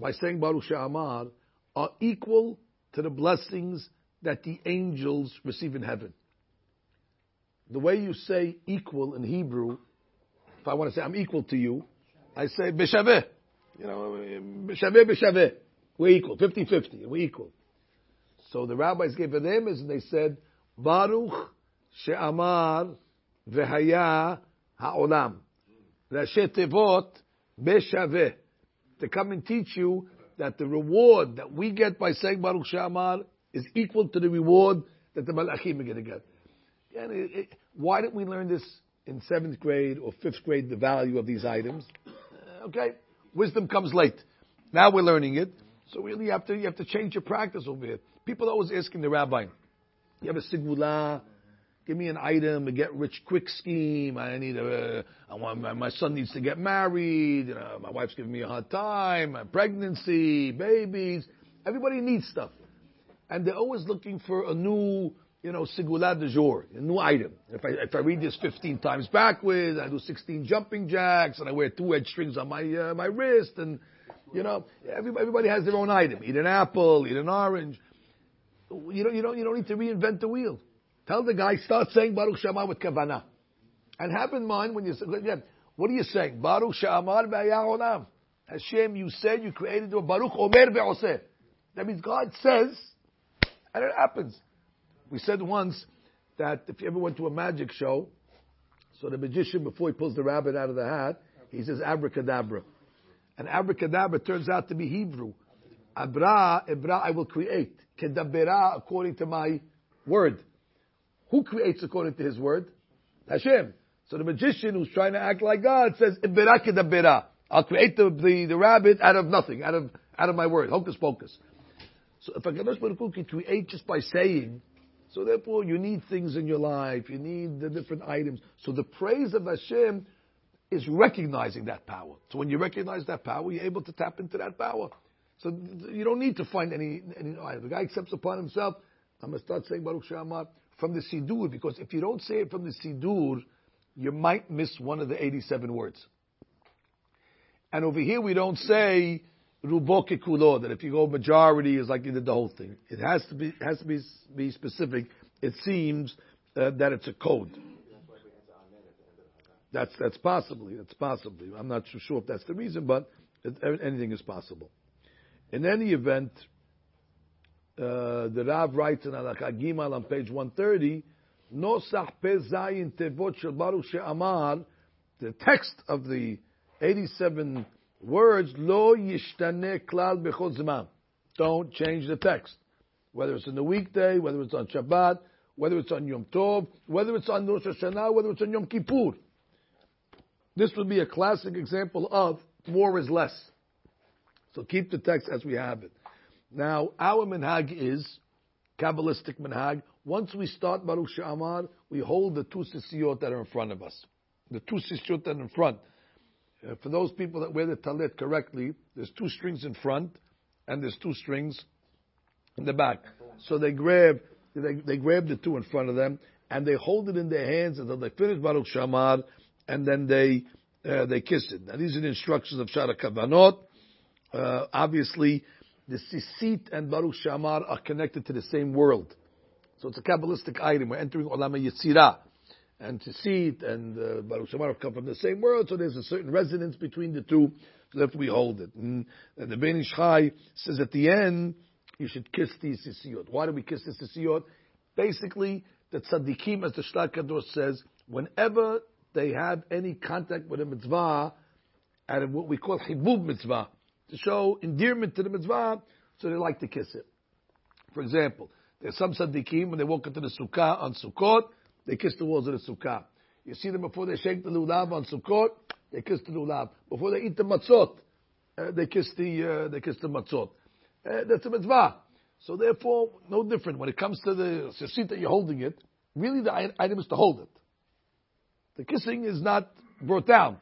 by 0.00 0.12
saying 0.12 0.40
Baruch 0.40 0.64
She'amar 0.64 1.26
are 1.76 1.90
equal 2.00 2.58
to 2.94 3.02
the 3.02 3.10
blessings 3.10 3.88
that 4.22 4.42
the 4.42 4.60
angels 4.64 5.32
receive 5.44 5.74
in 5.74 5.82
heaven. 5.82 6.14
The 7.70 7.78
way 7.78 7.96
you 7.96 8.14
say 8.14 8.56
equal 8.66 9.14
in 9.14 9.22
Hebrew, 9.22 9.78
if 10.60 10.68
I 10.68 10.74
want 10.74 10.92
to 10.92 10.98
say 10.98 11.02
I'm 11.02 11.16
equal 11.16 11.42
to 11.44 11.56
you, 11.56 11.84
I 12.36 12.46
say 12.46 12.72
Beshaveh. 12.72 13.24
You 13.78 13.86
know, 13.86 14.18
Beshaveh, 14.66 15.04
Beshaveh. 15.04 15.52
We're 15.96 16.16
equal, 16.16 16.36
50-50, 16.36 17.06
we're 17.06 17.22
equal. 17.22 17.50
So 18.50 18.66
the 18.66 18.76
rabbis 18.76 19.14
gave 19.14 19.34
an 19.34 19.46
image 19.46 19.78
and 19.78 19.90
they 19.90 20.00
said, 20.00 20.36
Baruch 20.76 21.50
she'amar 22.04 22.88
v'haya 23.50 24.38
ha'olam. 24.78 25.36
Rashi 26.12 26.48
tevot 26.48 27.08
beshaveh. 27.60 28.34
To 29.00 29.08
come 29.08 29.32
and 29.32 29.44
teach 29.44 29.76
you 29.76 30.08
that 30.38 30.58
the 30.58 30.66
reward 30.66 31.36
that 31.36 31.52
we 31.52 31.70
get 31.70 31.98
by 31.98 32.12
saying 32.12 32.40
Baruch 32.40 32.66
she'amar 32.66 33.20
is 33.52 33.64
equal 33.74 34.08
to 34.08 34.20
the 34.20 34.28
reward 34.28 34.82
that 35.14 35.26
the 35.26 35.32
malachim 35.32 35.80
are 35.80 35.84
going 35.84 35.96
to 35.96 36.02
get. 36.02 36.22
And 36.96 37.12
it, 37.12 37.30
it, 37.32 37.54
why 37.76 38.00
didn't 38.00 38.14
we 38.14 38.24
learn 38.24 38.48
this 38.48 38.64
in 39.06 39.20
seventh 39.22 39.60
grade 39.60 39.98
or 39.98 40.12
fifth 40.22 40.42
grade, 40.44 40.68
the 40.70 40.76
value 40.76 41.18
of 41.18 41.26
these 41.26 41.44
items? 41.44 41.84
Uh, 42.06 42.66
okay, 42.66 42.92
wisdom 43.34 43.68
comes 43.68 43.92
late. 43.92 44.20
Now 44.72 44.90
we're 44.90 45.02
learning 45.02 45.36
it. 45.36 45.52
So 45.92 46.00
really, 46.02 46.26
you 46.26 46.32
have 46.32 46.46
to 46.46 46.56
you 46.56 46.64
have 46.64 46.76
to 46.76 46.84
change 46.84 47.14
your 47.14 47.22
practice 47.22 47.64
over 47.66 47.84
here. 47.84 47.98
People 48.24 48.48
are 48.48 48.52
always 48.52 48.72
asking 48.72 49.02
the 49.02 49.10
rabbi, 49.10 49.46
"You 50.20 50.28
have 50.28 50.36
a 50.36 50.40
sigula? 50.40 51.20
Give 51.86 51.98
me 51.98 52.08
an 52.08 52.16
item, 52.16 52.66
a 52.66 52.72
get 52.72 52.94
rich 52.94 53.22
quick 53.26 53.46
scheme. 53.48 54.16
I 54.16 54.38
need 54.38 54.56
a. 54.56 55.04
I 55.30 55.34
want 55.34 55.60
my, 55.60 55.74
my 55.74 55.90
son 55.90 56.14
needs 56.14 56.32
to 56.32 56.40
get 56.40 56.58
married. 56.58 57.48
You 57.48 57.54
know, 57.54 57.78
my 57.82 57.90
wife's 57.90 58.14
giving 58.14 58.32
me 58.32 58.40
a 58.40 58.48
hard 58.48 58.70
time. 58.70 59.32
My 59.32 59.44
Pregnancy, 59.44 60.50
babies. 60.52 61.26
Everybody 61.66 62.00
needs 62.00 62.26
stuff, 62.28 62.50
and 63.28 63.46
they're 63.46 63.54
always 63.54 63.84
looking 63.86 64.20
for 64.20 64.50
a 64.50 64.54
new." 64.54 65.12
You 65.42 65.52
know, 65.52 65.66
sigula 65.78 66.18
de 66.18 66.30
jour, 66.30 66.64
a 66.74 66.80
new 66.80 66.98
item. 66.98 67.32
If 67.50 67.62
I, 67.62 67.68
if 67.68 67.94
I 67.94 67.98
read 67.98 68.22
this 68.22 68.34
15 68.40 68.78
times 68.78 69.06
backwards, 69.08 69.78
I 69.78 69.90
do 69.90 69.98
16 69.98 70.46
jumping 70.46 70.88
jacks, 70.88 71.38
and 71.38 71.46
I 71.46 71.52
wear 71.52 71.68
two 71.68 71.94
edge 71.94 72.06
strings 72.06 72.38
on 72.38 72.48
my, 72.48 72.62
uh, 72.62 72.94
my 72.94 73.04
wrist, 73.04 73.58
and 73.58 73.78
you 74.34 74.42
know, 74.42 74.64
everybody 74.94 75.48
has 75.48 75.64
their 75.64 75.76
own 75.76 75.90
item. 75.90 76.22
Eat 76.24 76.36
an 76.36 76.46
apple, 76.46 77.06
eat 77.08 77.16
an 77.16 77.28
orange. 77.28 77.80
You 78.70 79.04
don't, 79.04 79.14
you 79.14 79.22
don't, 79.22 79.38
you 79.38 79.44
don't 79.44 79.54
need 79.54 79.68
to 79.68 79.76
reinvent 79.76 80.20
the 80.20 80.28
wheel. 80.28 80.58
Tell 81.06 81.22
the 81.22 81.34
guy, 81.34 81.56
start 81.56 81.88
saying 81.92 82.14
Baruch 82.14 82.38
Shema 82.38 82.66
with 82.66 82.80
Kavanah. 82.80 83.22
And 83.98 84.12
have 84.12 84.32
in 84.32 84.46
mind 84.46 84.74
when 84.74 84.84
you 84.84 84.94
say, 84.94 85.04
again, 85.16 85.42
what 85.76 85.90
are 85.90 85.94
you 85.94 86.02
saying? 86.02 86.40
Baruch 86.40 86.74
Shamar 86.82 87.26
Olam. 87.26 88.06
Hashem, 88.46 88.96
you 88.96 89.08
said 89.10 89.42
you 89.42 89.52
created 89.52 89.90
the 89.90 90.00
Baruch 90.00 90.32
Omer 90.36 90.66
Ve'oseh. 90.66 91.20
That 91.76 91.86
means 91.86 92.00
God 92.00 92.30
says, 92.42 92.78
and 93.74 93.84
it 93.84 93.92
happens. 93.96 94.36
We 95.10 95.18
said 95.18 95.40
once 95.40 95.84
that 96.38 96.64
if 96.66 96.80
you 96.80 96.88
ever 96.88 96.98
went 96.98 97.16
to 97.18 97.26
a 97.26 97.30
magic 97.30 97.72
show, 97.72 98.08
so 99.00 99.08
the 99.08 99.18
magician, 99.18 99.62
before 99.64 99.88
he 99.88 99.92
pulls 99.92 100.14
the 100.16 100.22
rabbit 100.22 100.56
out 100.56 100.70
of 100.70 100.76
the 100.76 100.84
hat, 100.84 101.20
he 101.50 101.62
says 101.62 101.80
abracadabra. 101.84 102.62
And 103.36 103.48
abracadabra 103.48 104.20
turns 104.20 104.48
out 104.48 104.68
to 104.68 104.74
be 104.74 104.88
Hebrew. 104.88 105.34
Abra, 105.96 106.64
Abra, 106.68 106.98
I 106.98 107.10
will 107.10 107.24
create. 107.24 107.76
Kedabera, 108.00 108.76
according 108.76 109.16
to 109.16 109.26
my 109.26 109.60
word. 110.06 110.42
Who 111.30 111.44
creates 111.44 111.82
according 111.82 112.14
to 112.14 112.22
his 112.22 112.38
word? 112.38 112.68
Hashem. 113.28 113.74
So 114.10 114.18
the 114.18 114.24
magician 114.24 114.74
who's 114.74 114.90
trying 114.92 115.14
to 115.14 115.20
act 115.20 115.42
like 115.42 115.62
God 115.62 115.96
says, 115.98 116.16
Ibera 116.22 116.64
kedabera. 116.64 117.24
I'll 117.50 117.64
create 117.64 117.96
the, 117.96 118.10
the, 118.10 118.46
the, 118.46 118.56
rabbit 118.56 118.98
out 119.00 119.16
of 119.16 119.26
nothing, 119.26 119.62
out 119.62 119.74
of, 119.74 119.90
out 120.18 120.28
of 120.28 120.34
my 120.36 120.46
word. 120.46 120.70
Hocus 120.70 120.96
pocus. 120.96 121.36
So 122.20 122.32
if 122.36 122.42
HaKadosh 122.42 122.80
Baruch 122.80 122.98
Hu 122.98 123.10
can 123.10 123.24
create 123.24 123.68
just 123.68 123.86
by 123.86 124.00
saying, 124.00 124.62
so 125.12 125.24
therefore 125.24 125.64
you 125.64 125.78
need 125.78 126.02
things 126.08 126.36
in 126.36 126.46
your 126.46 126.58
life, 126.58 127.08
you 127.08 127.18
need 127.18 127.60
the 127.60 127.68
different 127.68 128.02
items. 128.02 128.40
So 128.62 128.72
the 128.72 128.82
praise 128.82 129.34
of 129.34 129.46
Hashem 129.46 130.06
is 130.74 130.88
recognizing 130.88 131.66
that 131.66 131.86
power. 131.86 132.16
So 132.30 132.38
when 132.38 132.50
you 132.50 132.58
recognize 132.58 133.04
that 133.06 133.24
power, 133.24 133.50
you're 133.52 133.64
able 133.64 133.82
to 133.82 133.92
tap 133.92 134.20
into 134.20 134.38
that 134.38 134.58
power. 134.58 134.90
So 135.38 135.56
you 135.90 136.04
don't 136.04 136.18
need 136.18 136.36
to 136.36 136.44
find 136.44 136.72
any, 136.72 137.02
any 137.18 137.32
the 137.32 137.68
guy 137.68 137.82
accepts 137.82 138.12
upon 138.12 138.38
himself, 138.38 138.76
I'm 139.22 139.30
going 139.30 139.40
to 139.40 139.44
start 139.44 139.66
saying 139.66 139.82
Baruch 139.82 140.04
Shamar 140.04 140.46
from 140.78 140.92
the 140.92 141.00
Sidur, 141.00 141.50
because 141.50 141.78
if 141.78 141.92
you 141.92 142.00
don't 142.00 142.20
say 142.20 142.36
it 142.36 142.50
from 142.50 142.64
the 142.64 142.72
Sidur, 142.84 143.42
you 143.96 144.12
might 144.12 144.50
miss 144.50 144.78
one 144.78 145.00
of 145.00 145.08
the 145.08 145.22
87 145.22 145.72
words. 145.72 146.04
And 147.72 147.84
over 147.84 148.00
here 148.00 148.20
we 148.20 148.34
don't 148.34 148.58
say 148.58 149.22
rubo 149.64 150.06
kulo, 150.06 150.60
that 150.62 150.70
if 150.70 150.82
you 150.82 150.92
go 150.92 151.06
majority 151.06 151.76
is 151.76 151.88
like 151.88 152.04
you 152.04 152.12
did 152.12 152.26
the 152.26 152.32
whole 152.32 152.52
thing. 152.56 152.76
It 152.90 152.98
has 152.98 153.24
to 153.26 153.34
be, 153.34 153.54
has 153.60 153.78
to 153.78 153.84
be, 153.84 154.00
be 154.36 154.50
specific. 154.50 155.06
It 155.40 155.54
seems 155.62 156.14
uh, 156.56 156.70
that 156.72 156.92
it's 156.92 157.08
a 157.08 157.12
code. 157.12 157.56
That's, 159.74 159.90
that's 159.98 160.16
possibly, 160.18 160.76
that's 160.76 160.94
possibly. 160.94 161.48
I'm 161.58 161.66
not 161.66 161.82
sure 161.98 162.18
if 162.18 162.28
that's 162.28 162.44
the 162.44 162.54
reason, 162.54 162.86
but 162.86 163.10
anything 163.44 164.12
is 164.12 164.22
possible. 164.22 164.70
In 165.50 165.66
any 165.66 165.92
event, 165.92 166.30
uh, 167.76 168.28
the 168.28 168.44
Rav 168.46 168.76
writes 168.76 169.04
in 169.04 169.10
Alakha 169.10 169.50
Gimal 169.52 169.92
on 169.92 170.04
page 170.04 170.30
130, 170.30 171.02
Nosach 171.52 172.08
Pezayin 172.22 172.92
Tevot 172.92 173.36
Shel 173.36 173.50
Baruch 173.50 174.64
the 175.20 175.32
text 175.40 175.74
of 175.88 176.04
the 176.04 176.38
87 176.80 177.66
words, 178.00 178.52
Lo 178.56 178.94
Yishtane 178.94 179.80
Klal 179.86 180.22
Bechol 180.22 180.86
Don't 181.36 181.72
change 181.72 182.06
the 182.06 182.16
text. 182.16 182.54
Whether 183.10 183.34
it's 183.34 183.48
on 183.48 183.56
the 183.56 183.64
weekday, 183.64 184.18
whether 184.18 184.40
it's 184.40 184.54
on 184.54 184.68
Shabbat, 184.68 185.18
whether 185.56 185.78
it's 185.78 185.90
on 185.90 186.06
Yom 186.06 186.26
Tov, 186.32 186.68
whether 186.86 187.16
it's 187.16 187.28
on 187.28 187.44
Rosh 187.48 187.64
Hashanah, 187.64 188.14
whether 188.14 188.30
it's 188.30 188.42
on 188.42 188.52
Yom 188.52 188.66
Kippur. 188.66 189.14
This 190.56 190.70
would 190.76 190.88
be 190.88 191.00
a 191.00 191.06
classic 191.06 191.54
example 191.54 192.08
of 192.10 192.40
more 192.66 192.98
is 192.98 193.10
less. 193.10 193.34
So 194.54 194.62
keep 194.62 194.90
the 194.90 194.98
text 194.98 195.28
as 195.32 195.44
we 195.44 195.54
have 195.54 195.82
it. 195.82 195.90
Now, 196.52 196.90
our 196.98 197.26
minhag 197.26 197.72
is 197.76 198.06
Kabbalistic 198.78 199.40
minhag. 199.40 199.82
Once 200.04 200.34
we 200.34 200.46
start 200.46 200.86
Baruch 200.86 201.08
She'amar, 201.10 201.68
we 201.90 202.00
hold 202.00 202.34
the 202.36 202.44
two 202.44 202.64
sisiyot 202.74 203.20
that 203.20 203.32
are 203.32 203.40
in 203.40 203.46
front 203.46 203.72
of 203.72 203.82
us. 203.82 204.04
The 204.50 204.60
two 204.60 204.76
sisiyot 204.76 205.24
that 205.24 205.36
are 205.36 205.40
in 205.40 205.48
front. 205.48 205.78
Uh, 206.66 206.74
for 206.82 206.88
those 206.88 207.10
people 207.12 207.40
that 207.40 207.52
wear 207.52 207.66
the 207.66 207.76
talit 207.76 208.16
correctly, 208.16 208.74
there's 208.94 209.10
two 209.18 209.28
strings 209.28 209.64
in 209.64 209.74
front 209.74 210.14
and 210.68 210.82
there's 210.82 210.96
two 211.02 211.14
strings 211.14 211.60
in 212.56 212.64
the 212.64 212.72
back. 212.72 213.02
So 213.46 213.58
they 213.58 213.72
grab, 213.72 214.20
they, 214.54 214.74
they 214.74 214.96
grab 214.96 215.26
the 215.26 215.36
two 215.36 215.56
in 215.56 215.64
front 215.64 215.88
of 215.88 215.96
them 215.96 216.20
and 216.50 216.64
they 216.64 216.74
hold 216.74 217.08
it 217.08 217.16
in 217.16 217.28
their 217.28 217.46
hands 217.46 217.78
until 217.80 217.96
they 217.96 218.10
finish 218.10 218.38
Baruch 218.38 218.66
She'amar 218.68 219.24
and 219.68 219.86
then 219.86 220.06
they, 220.06 220.44
uh, 220.88 221.06
they 221.06 221.20
kiss 221.20 221.52
it. 221.52 221.66
Now 221.66 221.76
these 221.76 221.96
are 221.96 222.00
the 222.00 222.08
instructions 222.08 222.60
of 222.60 222.68
Sha'ar 222.68 222.94
HaKavanot. 222.96 223.58
Uh, 224.32 224.66
obviously, 224.72 225.44
the 225.88 225.98
Sisit 225.98 226.72
and 226.72 226.90
Baruch 226.90 227.14
She'amar 227.14 227.64
are 227.64 227.80
connected 227.80 228.26
to 228.26 228.32
the 228.32 228.42
same 228.42 228.72
world. 228.72 229.14
So 229.80 229.88
it's 229.88 229.98
a 229.98 230.02
Kabbalistic 230.02 230.60
item. 230.60 230.88
We're 230.88 230.96
entering 230.96 231.26
Olama 231.26 231.58
Yetzirah. 231.58 232.18
And 232.80 233.00
Sisit 233.02 233.62
and 233.62 233.98
uh, 233.98 234.22
Baruch 234.22 234.48
She'amar 234.50 234.68
have 234.68 234.80
come 234.80 234.94
from 234.94 235.06
the 235.06 235.14
same 235.14 235.40
world, 235.40 235.68
so 235.68 235.76
there's 235.76 235.96
a 235.96 236.02
certain 236.02 236.30
resonance 236.30 236.76
between 236.76 237.12
the 237.12 237.22
two, 237.22 237.52
so 237.92 238.00
that 238.00 238.16
we 238.16 238.26
hold 238.26 238.60
it. 238.60 238.74
And, 238.74 239.06
the 239.36 239.56
Ben 239.56 239.76
Ish 239.76 239.92
Chai 239.94 240.32
says 240.56 240.80
at 240.80 240.90
the 240.90 241.08
end, 241.08 241.54
you 241.98 242.08
should 242.08 242.32
kiss 242.32 242.50
these 242.60 242.86
Sisiyot. 242.86 243.30
Why 243.30 243.46
do 243.46 243.52
we 243.52 243.62
kiss 243.62 243.82
the 243.84 243.92
Sisiyot? 243.92 244.42
Basically, 244.96 245.64
the 245.92 246.00
Tzaddikim, 246.00 246.64
as 246.64 246.72
the 246.72 246.82
Shtar 246.82 247.08
Kadosh 247.08 247.50
says, 247.52 247.82
whenever 248.08 248.80
they 249.14 249.32
have 249.32 249.62
any 249.70 249.94
contact 249.94 250.48
with 250.48 250.60
a 250.60 250.64
mitzvah, 250.64 251.32
at 252.08 252.28
what 252.28 252.48
we 252.48 252.56
call 252.56 252.78
Hibub 252.78 253.24
mitzvah, 253.24 253.68
to 254.10 254.16
show 254.18 254.58
endearment 254.62 255.16
to 255.16 255.22
the 255.22 255.30
mitzvah, 255.30 255.80
so 256.18 256.28
they 256.28 256.36
like 256.36 256.60
to 256.60 256.68
kiss 256.68 256.94
it. 256.94 257.06
For 257.94 258.02
example, 258.02 258.50
there's 258.82 258.96
some 258.96 259.14
tzaddikim 259.14 259.68
when 259.68 259.78
they 259.78 259.84
walk 259.84 260.06
into 260.06 260.20
the 260.20 260.30
sukkah 260.38 260.82
on 260.82 260.94
Sukkot, 260.94 261.44
they 261.86 261.96
kiss 261.96 262.14
the 262.18 262.24
walls 262.24 262.46
of 262.48 262.54
the 262.54 262.72
sukkah. 262.72 263.04
You 263.44 263.54
see 263.54 263.70
them 263.70 263.82
before 263.82 264.06
they 264.06 264.16
shake 264.16 264.42
the 264.42 264.50
lulav 264.50 264.92
on 264.92 265.04
Sukkot, 265.04 265.48
they 265.92 266.02
kiss 266.02 266.20
the 266.26 266.32
lulav. 266.32 266.70
Before 266.88 267.10
they 267.10 267.18
eat 267.18 267.36
the 267.36 267.44
matzot, 267.44 267.96
uh, 268.58 268.70
they 268.72 268.86
kiss 268.86 269.10
the 269.16 269.64
uh, 269.66 269.68
they 269.68 269.80
kiss 269.80 269.96
the 270.00 270.08
matzot. 270.08 270.50
Uh, 271.08 271.24
that's 271.28 271.44
a 271.46 271.50
mitzvah. 271.50 271.96
So 272.40 272.56
therefore, 272.56 273.10
no 273.30 273.42
different 273.42 273.78
when 273.78 273.88
it 273.88 273.96
comes 273.96 274.20
to 274.24 274.34
the 274.34 274.72
seat 274.88 275.08
that 275.08 275.18
you're 275.18 275.30
holding 275.30 275.62
it. 275.62 275.78
Really, 276.14 276.42
the 276.42 276.72
item 276.78 276.98
is 276.98 277.06
to 277.06 277.16
hold 277.16 277.40
it. 277.40 277.48
The 278.76 278.84
kissing 278.84 279.24
is 279.24 279.40
not 279.40 279.70
brought 280.02 280.26
down 280.26 280.56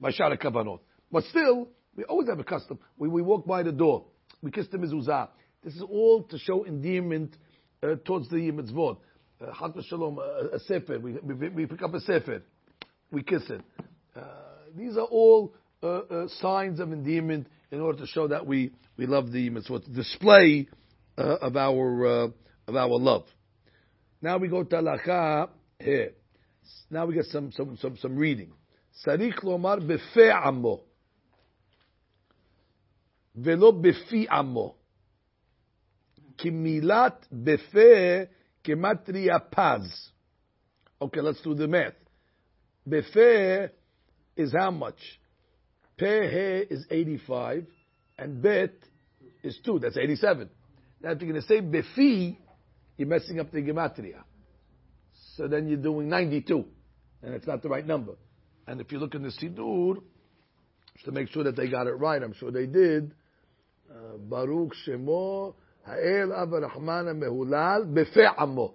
by 0.00 0.10
Sha'ar 0.10 0.38
HaKavanot, 0.38 0.80
but 1.12 1.24
still 1.24 1.68
we 1.96 2.04
always 2.04 2.28
have 2.28 2.38
a 2.38 2.44
custom. 2.44 2.78
When 2.96 3.10
we 3.12 3.22
walk 3.22 3.46
by 3.46 3.62
the 3.62 3.72
door, 3.72 4.04
we 4.42 4.50
kiss 4.50 4.66
the 4.70 4.78
mezuzah. 4.78 5.28
This 5.64 5.74
is 5.74 5.82
all 5.82 6.22
to 6.22 6.38
show 6.38 6.64
endearment 6.64 7.36
uh, 7.82 7.96
towards 8.04 8.30
the 8.30 8.36
mitzvot. 8.36 8.98
Uh, 9.40 9.82
Shalom, 9.82 10.18
uh, 10.18 10.56
a 10.56 10.60
sefer. 10.60 10.98
We, 10.98 11.12
we, 11.12 11.48
we, 11.48 11.66
pick 11.66 11.82
up 11.82 11.94
a 11.94 12.00
sefer. 12.00 12.42
We 13.10 13.22
kiss 13.22 13.42
it. 13.50 13.60
Uh, 14.16 14.22
these 14.76 14.96
are 14.96 15.06
all 15.06 15.54
uh, 15.82 15.86
uh, 15.86 16.28
signs 16.40 16.80
of 16.80 16.92
endearment 16.92 17.46
in 17.70 17.80
order 17.80 17.98
to 17.98 18.06
show 18.06 18.28
that 18.28 18.46
we, 18.46 18.72
we 18.96 19.06
love 19.06 19.30
the 19.30 19.50
mitzvot. 19.50 19.94
Display 19.94 20.68
uh, 21.16 21.36
of 21.40 21.56
our 21.56 22.32
of 22.66 22.76
our 22.76 22.98
love. 22.98 23.24
Now 24.20 24.38
we 24.38 24.48
go 24.48 24.62
to 24.62 24.76
halacha 24.76 25.48
here. 25.80 26.12
Now 26.89 27.05
we 27.05 27.15
get 27.15 27.25
some 27.25 27.51
some 27.51 27.77
some, 27.77 27.97
some 27.97 28.15
reading. 28.15 28.51
Sarich 29.05 29.43
lomar 29.43 29.79
befe 29.79 30.31
amo. 30.45 30.81
ולא 33.35 33.71
בפי 33.71 34.27
עמו. 34.29 34.75
כי 36.37 36.49
מילת 36.49 37.27
בפה 37.31 38.23
כמטריה 38.63 39.39
פז. 39.39 40.11
Okay, 41.01 41.21
let's 41.21 41.41
do 41.41 41.53
the 41.53 41.67
math. 41.67 41.95
Befe 42.87 43.69
is 44.37 44.53
how 44.53 44.71
much? 44.71 45.19
Pehe 45.99 46.65
is 46.69 46.85
85, 46.89 47.65
and 48.17 48.41
bet 48.41 48.73
is 49.43 49.59
2. 49.63 49.79
That's 49.79 49.97
87. 49.97 50.49
Now, 51.01 51.11
if 51.11 51.21
you're 51.21 51.31
going 51.31 51.41
to 51.41 51.47
say 51.47 51.61
befi, 51.61 52.37
you're 52.97 53.07
messing 53.07 53.39
up 53.39 53.51
the 53.51 53.61
gematria. 53.61 54.23
So 55.38 55.46
then 55.46 55.68
you're 55.68 55.76
doing 55.76 56.08
92, 56.08 56.64
and 57.22 57.32
it's 57.32 57.46
not 57.46 57.62
the 57.62 57.68
right 57.68 57.86
number. 57.86 58.14
And 58.66 58.80
if 58.80 58.90
you 58.90 58.98
look 58.98 59.14
in 59.14 59.22
the 59.22 59.28
Sidur, 59.28 60.02
just 60.94 61.04
to 61.04 61.12
make 61.12 61.28
sure 61.28 61.44
that 61.44 61.54
they 61.54 61.68
got 61.68 61.86
it 61.86 61.92
right, 61.92 62.20
I'm 62.20 62.34
sure 62.34 62.50
they 62.50 62.66
did, 62.66 63.14
Baruch 64.18 64.72
Shemo 64.84 65.54
Ha'el 65.86 66.32
Av 66.32 66.50
Rahman 66.50 67.20
Mehulal 67.20 67.86
Befe 67.86 68.28
Amo. 68.36 68.74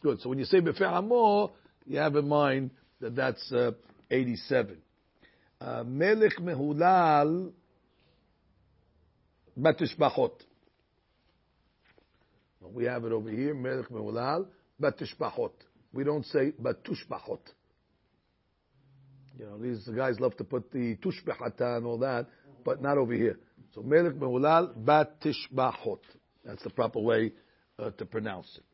Good. 0.00 0.20
So 0.20 0.28
when 0.28 0.38
you 0.38 0.44
say 0.44 0.60
Befe 0.60 0.82
Amo, 0.82 1.50
you 1.86 1.98
have 1.98 2.14
in 2.14 2.28
mind 2.28 2.70
that 3.00 3.16
that's 3.16 3.50
uh, 3.50 3.72
87. 4.08 4.78
Uh, 5.60 5.82
Melech 5.84 6.36
Mehulal 6.36 7.50
Batishbachot. 9.58 10.34
We 12.62 12.84
have 12.84 13.04
it 13.04 13.10
over 13.10 13.28
here. 13.28 13.54
Melech 13.54 13.88
Mehulal 13.88 14.46
Batishbachot. 14.80 15.50
We 15.96 16.04
don't 16.04 16.26
say 16.26 16.52
Batushbachot. 16.62 17.40
You 19.38 19.46
know, 19.46 19.58
these 19.58 19.88
guys 19.88 20.20
love 20.20 20.36
to 20.36 20.44
put 20.44 20.70
the 20.70 20.96
tushbehata 20.96 21.78
and 21.78 21.86
all 21.86 21.98
that, 21.98 22.26
but 22.64 22.82
not 22.82 22.98
over 22.98 23.14
here. 23.14 23.38
So 23.74 23.82
Melech 23.82 24.12
Mehulal 24.14 24.72
Bat 24.84 25.22
Tishbachot. 25.22 26.00
That's 26.44 26.62
the 26.62 26.70
proper 26.70 27.00
way 27.00 27.32
uh, 27.78 27.90
to 27.92 28.04
pronounce 28.04 28.46
it. 28.58 28.64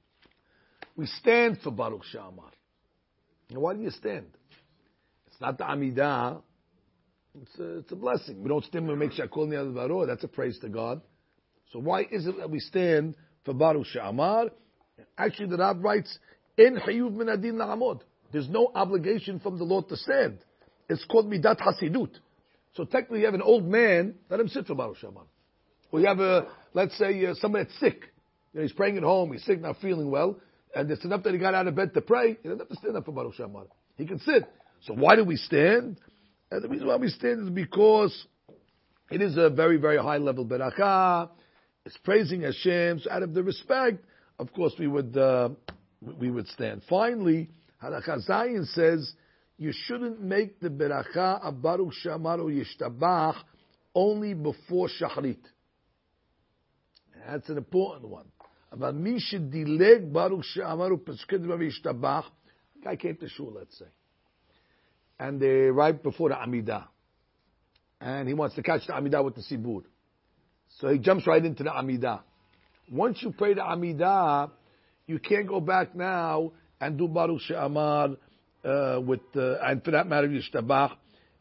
We 0.97 1.07
stand 1.07 1.59
for 1.63 1.71
Baruch 1.71 2.05
She'amar. 2.11 2.51
Now, 3.51 3.61
why 3.61 3.75
do 3.75 3.81
you 3.81 3.91
stand? 3.91 4.27
It's 5.29 5.41
not 5.41 5.59
the 5.59 5.65
Amidah. 5.65 6.43
It's 7.41 7.59
a, 7.61 7.79
it's 7.79 7.93
a 7.93 7.97
blessing. 7.97 8.43
We 8.43 8.49
don't 8.49 8.65
stand 8.65 8.91
and 8.91 8.99
make 8.99 9.13
Shakol 9.13 9.47
Niyad. 9.47 10.07
That's 10.09 10.25
a 10.25 10.29
praise 10.29 10.59
to 10.59 10.69
God. 10.69 11.01
So 11.73 11.79
why 11.79 12.03
is 12.11 12.27
it 12.27 12.37
that 12.39 12.51
we 12.51 12.59
stand 12.59 13.15
for 13.45 13.55
Baruch 13.55 13.87
She'amar? 13.87 14.51
Actually, 15.17 15.49
the 15.49 15.57
Rab 15.57 15.83
writes, 15.83 16.19
In 16.59 16.77
Hayuv 16.77 17.13
Min 17.13 17.29
Adin 17.29 17.55
Na'amod. 17.57 18.01
There's 18.33 18.49
no 18.49 18.71
obligation 18.75 19.41
from 19.41 19.59
the 19.59 19.65
Lord 19.65 19.89
to 19.89 19.97
stand. 19.97 20.39
It's 20.89 21.05
called 21.05 21.31
Midat 21.31 21.59
Hasidut. 21.59 22.11
So 22.75 22.85
technically, 22.85 23.21
you 23.21 23.27
have 23.27 23.35
an 23.35 23.43
old 23.43 23.67
man, 23.67 24.15
let 24.31 24.41
him 24.41 24.49
sit 24.49 24.67
for 24.67 24.75
Baruch 24.75 24.99
She'amar. 24.99 25.25
Or 25.91 26.01
you 26.01 26.07
have 26.07 26.21
a, 26.21 26.47
let's 26.73 26.97
say, 26.97 27.27
uh, 27.27 27.35
somebody 27.35 27.65
that's 27.65 27.79
sick. 27.79 28.01
You 28.53 28.61
know, 28.61 28.63
he's 28.63 28.73
praying 28.73 28.97
at 28.97 29.03
home, 29.03 29.33
he's 29.33 29.45
sick, 29.45 29.61
not 29.61 29.77
feeling 29.81 30.11
well, 30.11 30.39
and 30.75 30.91
it's 30.91 31.05
enough 31.05 31.23
that 31.25 31.35
he 31.35 31.39
got 31.39 31.55
out 31.55 31.67
of 31.67 31.75
bed 31.75 31.93
to 31.95 32.01
pray. 32.01 32.39
He 32.43 32.49
doesn't 32.49 32.61
have 32.61 32.69
to 32.69 32.77
stand 32.77 32.97
up 32.97 33.05
for 33.05 33.13
Baruch 33.13 33.35
She'amar. 33.35 33.65
He 33.97 34.07
can 34.07 34.19
sit. 34.21 34.45
So 34.87 34.95
why 34.95 35.17
do 35.17 35.25
we 35.25 35.37
stand? 35.37 35.99
And 36.51 36.63
the 36.63 36.69
reason 36.69 36.87
why 36.87 36.97
we 36.97 37.09
stand 37.09 37.43
is 37.43 37.51
because 37.51 38.27
it 39.11 39.21
is 39.21 39.37
a 39.37 39.51
very, 39.51 39.77
very 39.77 39.99
high 39.99 40.17
level 40.17 40.47
berakah. 40.47 41.29
It's 41.85 41.97
praising 41.99 42.43
Hashem. 42.43 43.01
So 43.01 43.11
out 43.11 43.23
of 43.23 43.35
the 43.35 43.43
respect, 43.43 44.05
of 44.39 44.53
course, 44.53 44.73
we 44.79 44.87
would 44.87 45.17
uh, 45.17 45.51
we 46.19 46.31
would 46.31 46.49
stand. 46.49 46.83
Finally, 46.89 47.51
Halacha 47.83 48.29
Zayin 48.29 48.67
says 48.67 49.13
you 49.59 49.73
shouldn't 49.73 50.21
make 50.21 50.61
the 50.61 50.69
beracha 50.69 51.41
of 51.43 51.63
Baruch 51.63 51.93
Shamaru 52.05 52.65
Yishtabach 52.65 53.37
only 53.95 54.35
before 54.35 54.89
Shachrit. 54.89 55.39
That's 57.27 57.49
an 57.49 57.59
important 57.59 58.09
one. 58.09 58.27
But 58.75 58.95
me 58.95 59.21
should 59.21 59.51
delay 59.51 59.99
Baruch 59.99 60.45
Shamaru 60.57 60.99
Pesuked 60.99 61.45
Yishtabach. 61.45 62.25
Guy 62.83 62.97
came 62.97 63.17
to 63.17 63.29
shul, 63.29 63.53
let's 63.55 63.79
say, 63.79 63.85
and 65.21 65.41
they 65.41 65.71
right 65.71 66.03
before 66.03 66.31
the 66.31 66.35
Amidah, 66.35 66.89
and 68.01 68.27
he 68.27 68.35
wants 68.35 68.57
to 68.57 68.63
catch 68.63 68.89
the 68.89 68.93
Amidah 68.93 69.25
with 69.25 69.37
the 69.37 69.43
sibur, 69.43 69.85
so 70.81 70.89
he 70.89 70.99
jumps 70.99 71.25
right 71.29 71.45
into 71.45 71.63
the 71.63 71.71
Amidah. 71.71 72.23
Once 72.91 73.23
you 73.23 73.31
pray 73.31 73.55
the 73.55 73.61
Amidah 73.61 74.51
you 75.07 75.19
can't 75.19 75.47
go 75.47 75.61
back 75.61 75.95
now 75.95 76.53
and 76.81 76.99
do 76.99 77.09
Baruch 77.09 77.41
She'amar 77.43 78.17
uh, 78.65 79.01
with, 79.01 79.21
uh, 79.37 79.59
and 79.63 79.85
for 79.85 79.93
that 79.93 80.07
matter, 80.07 80.29
Yishtabach. 80.29 80.93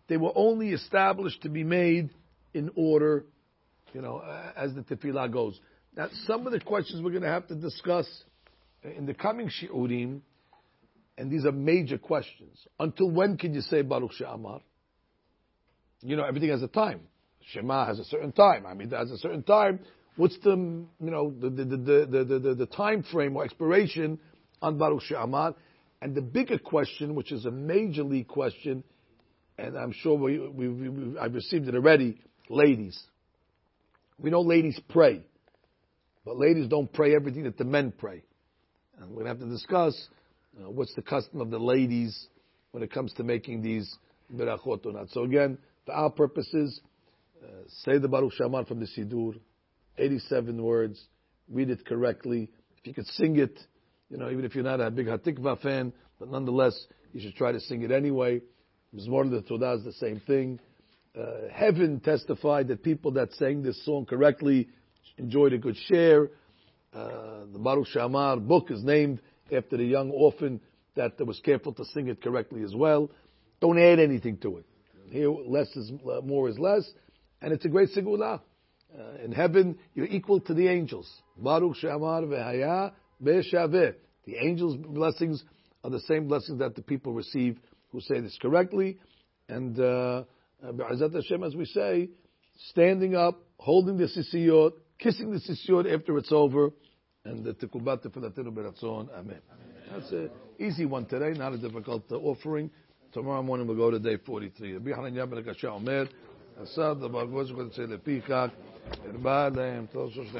They 0.07 0.17
were 0.17 0.31
only 0.35 0.69
established 0.69 1.43
to 1.43 1.49
be 1.49 1.63
made 1.63 2.09
in 2.53 2.69
order, 2.75 3.25
you 3.93 4.01
know, 4.01 4.17
uh, 4.17 4.51
as 4.55 4.73
the 4.73 4.81
tefillah 4.81 5.31
goes. 5.31 5.59
Now, 5.95 6.07
some 6.25 6.45
of 6.45 6.53
the 6.53 6.59
questions 6.59 7.01
we're 7.01 7.11
going 7.11 7.23
to 7.23 7.29
have 7.29 7.47
to 7.47 7.55
discuss 7.55 8.07
in 8.83 9.05
the 9.05 9.13
coming 9.13 9.49
shiurim, 9.49 10.21
and 11.17 11.31
these 11.31 11.45
are 11.45 11.51
major 11.51 11.97
questions. 11.97 12.57
Until 12.79 13.09
when 13.09 13.37
can 13.37 13.53
you 13.53 13.61
say 13.61 13.81
Baruch 13.83 14.13
She'amar? 14.13 14.61
You 16.01 16.15
know, 16.15 16.23
everything 16.23 16.49
has 16.49 16.63
a 16.63 16.67
time. 16.67 17.01
Shema 17.47 17.85
has 17.85 17.99
a 17.99 18.05
certain 18.05 18.31
time. 18.31 18.65
I 18.65 18.73
mean, 18.73 18.89
has 18.91 19.11
a 19.11 19.17
certain 19.17 19.43
time. 19.43 19.79
What's 20.17 20.37
the, 20.39 20.51
you 20.51 20.87
know, 20.99 21.33
the, 21.39 21.49
the, 21.49 21.65
the, 21.65 22.25
the, 22.25 22.39
the, 22.39 22.55
the 22.55 22.65
time 22.65 23.03
frame 23.03 23.35
or 23.35 23.45
expiration 23.45 24.19
on 24.61 24.77
Baruch 24.77 25.03
She'amar? 25.03 25.55
And 26.01 26.15
the 26.15 26.21
bigger 26.21 26.57
question, 26.57 27.15
which 27.15 27.31
is 27.31 27.45
a 27.45 27.51
majorly 27.51 28.27
question, 28.27 28.83
and 29.57 29.77
I'm 29.77 29.93
sure 29.93 30.17
I've 31.19 31.33
received 31.33 31.67
it 31.67 31.75
already, 31.75 32.17
ladies. 32.49 32.99
We 34.17 34.31
know 34.31 34.41
ladies 34.41 34.79
pray, 34.89 35.21
but 36.25 36.37
ladies 36.37 36.67
don't 36.67 36.91
pray 36.91 37.15
everything 37.15 37.43
that 37.43 37.57
the 37.57 37.63
men 37.63 37.93
pray. 37.95 38.23
And 38.99 39.09
we're 39.09 39.23
going 39.23 39.25
to 39.25 39.29
have 39.29 39.39
to 39.39 39.45
discuss 39.45 40.07
uh, 40.59 40.69
what's 40.69 40.93
the 40.95 41.01
custom 41.01 41.39
of 41.41 41.49
the 41.49 41.59
ladies 41.59 42.27
when 42.71 42.83
it 42.83 42.91
comes 42.91 43.13
to 43.13 43.23
making 43.23 43.61
these 43.61 43.95
berachot 44.35 44.85
or 44.85 44.93
not. 44.93 45.09
So 45.09 45.23
again, 45.23 45.57
for 45.85 45.93
our 45.93 46.09
purposes, 46.09 46.81
uh, 47.43 47.47
say 47.83 47.97
the 47.97 48.07
Baruch 48.07 48.33
She'amar 48.33 48.65
from 48.65 48.79
the 48.79 48.87
Sidur, 48.87 49.39
87 50.01 50.61
words, 50.61 51.01
read 51.49 51.69
it 51.69 51.85
correctly. 51.85 52.49
If 52.77 52.87
you 52.87 52.93
could 52.93 53.07
sing 53.07 53.37
it, 53.37 53.57
you 54.09 54.17
know, 54.17 54.29
even 54.29 54.43
if 54.43 54.55
you're 54.55 54.63
not 54.63 54.81
a 54.81 54.89
big 54.89 55.07
Hatikva 55.07 55.61
fan, 55.61 55.93
but 56.19 56.29
nonetheless, 56.29 56.87
you 57.13 57.21
should 57.21 57.35
try 57.35 57.51
to 57.51 57.59
sing 57.59 57.83
it 57.83 57.91
anyway. 57.91 58.41
Mizmor 58.95 59.29
the 59.29 59.41
Todah 59.41 59.77
is 59.77 59.83
the 59.83 59.93
same 59.93 60.19
thing. 60.25 60.59
Uh, 61.17 61.49
heaven 61.51 61.99
testified 61.99 62.67
that 62.69 62.83
people 62.83 63.11
that 63.11 63.31
sang 63.33 63.61
this 63.61 63.83
song 63.85 64.05
correctly 64.05 64.69
enjoyed 65.17 65.53
a 65.53 65.57
good 65.57 65.77
share. 65.87 66.29
Uh, 66.93 67.45
the 67.51 67.59
Baruch 67.59 67.87
She'amar 67.87 68.37
book 68.37 68.71
is 68.71 68.83
named 68.83 69.21
after 69.55 69.77
the 69.77 69.83
young 69.83 70.09
orphan 70.09 70.59
that 70.95 71.25
was 71.25 71.39
careful 71.39 71.73
to 71.73 71.85
sing 71.85 72.07
it 72.07 72.21
correctly 72.21 72.63
as 72.63 72.75
well. 72.75 73.09
Don't 73.61 73.79
add 73.79 73.99
anything 73.99 74.37
to 74.37 74.57
it. 74.57 74.65
Here, 75.09 75.29
less 75.29 75.67
is 75.75 75.91
uh, 75.91 76.21
more 76.21 76.49
is 76.49 76.57
less, 76.57 76.89
and 77.41 77.53
it's 77.53 77.65
a 77.65 77.69
great 77.69 77.89
sigula. 77.95 78.41
Uh, 78.97 79.23
in 79.23 79.31
heaven, 79.31 79.77
you're 79.93 80.07
equal 80.07 80.39
to 80.41 80.53
the 80.53 80.67
angels. 80.67 81.09
Baruch 81.37 81.77
She'amar 81.77 82.23
ve'haya 82.23 82.91
be'shaveh. 83.23 83.93
The 84.25 84.35
angels' 84.37 84.77
blessings 84.77 85.43
are 85.83 85.89
the 85.89 86.01
same 86.01 86.27
blessings 86.27 86.59
that 86.59 86.75
the 86.75 86.81
people 86.81 87.13
receive 87.13 87.57
who 87.91 88.01
say 88.01 88.19
this 88.19 88.37
correctly. 88.41 88.97
And 89.47 89.79
uh, 89.79 90.23
Be'ezat 90.61 91.13
Hashem, 91.13 91.43
as 91.43 91.55
we 91.55 91.65
say, 91.65 92.09
standing 92.69 93.15
up, 93.15 93.41
holding 93.57 93.97
the 93.97 94.05
sisiyot, 94.05 94.73
kissing 94.99 95.31
the 95.31 95.39
sisiyot 95.39 95.93
after 95.93 96.17
it's 96.17 96.31
over, 96.31 96.71
and 97.25 97.43
the 97.43 97.53
tekubat 97.53 98.05
tefilatenu 98.05 98.53
beratzon. 98.53 99.09
Amen. 99.13 99.39
That's 99.91 100.11
an 100.11 100.29
easy 100.59 100.85
one 100.85 101.05
today, 101.05 101.37
not 101.37 101.53
a 101.53 101.57
difficult 101.57 102.03
uh, 102.11 102.15
offering. 102.15 102.69
Tomorrow 103.13 103.43
morning 103.43 103.67
we'll 103.67 103.77
go 103.77 103.91
to 103.91 103.99
day 103.99 104.17
43. 104.17 104.77
בא 109.21 109.49
להם, 109.55 109.85
טוב 109.91 110.11
שלושתם 110.11 110.39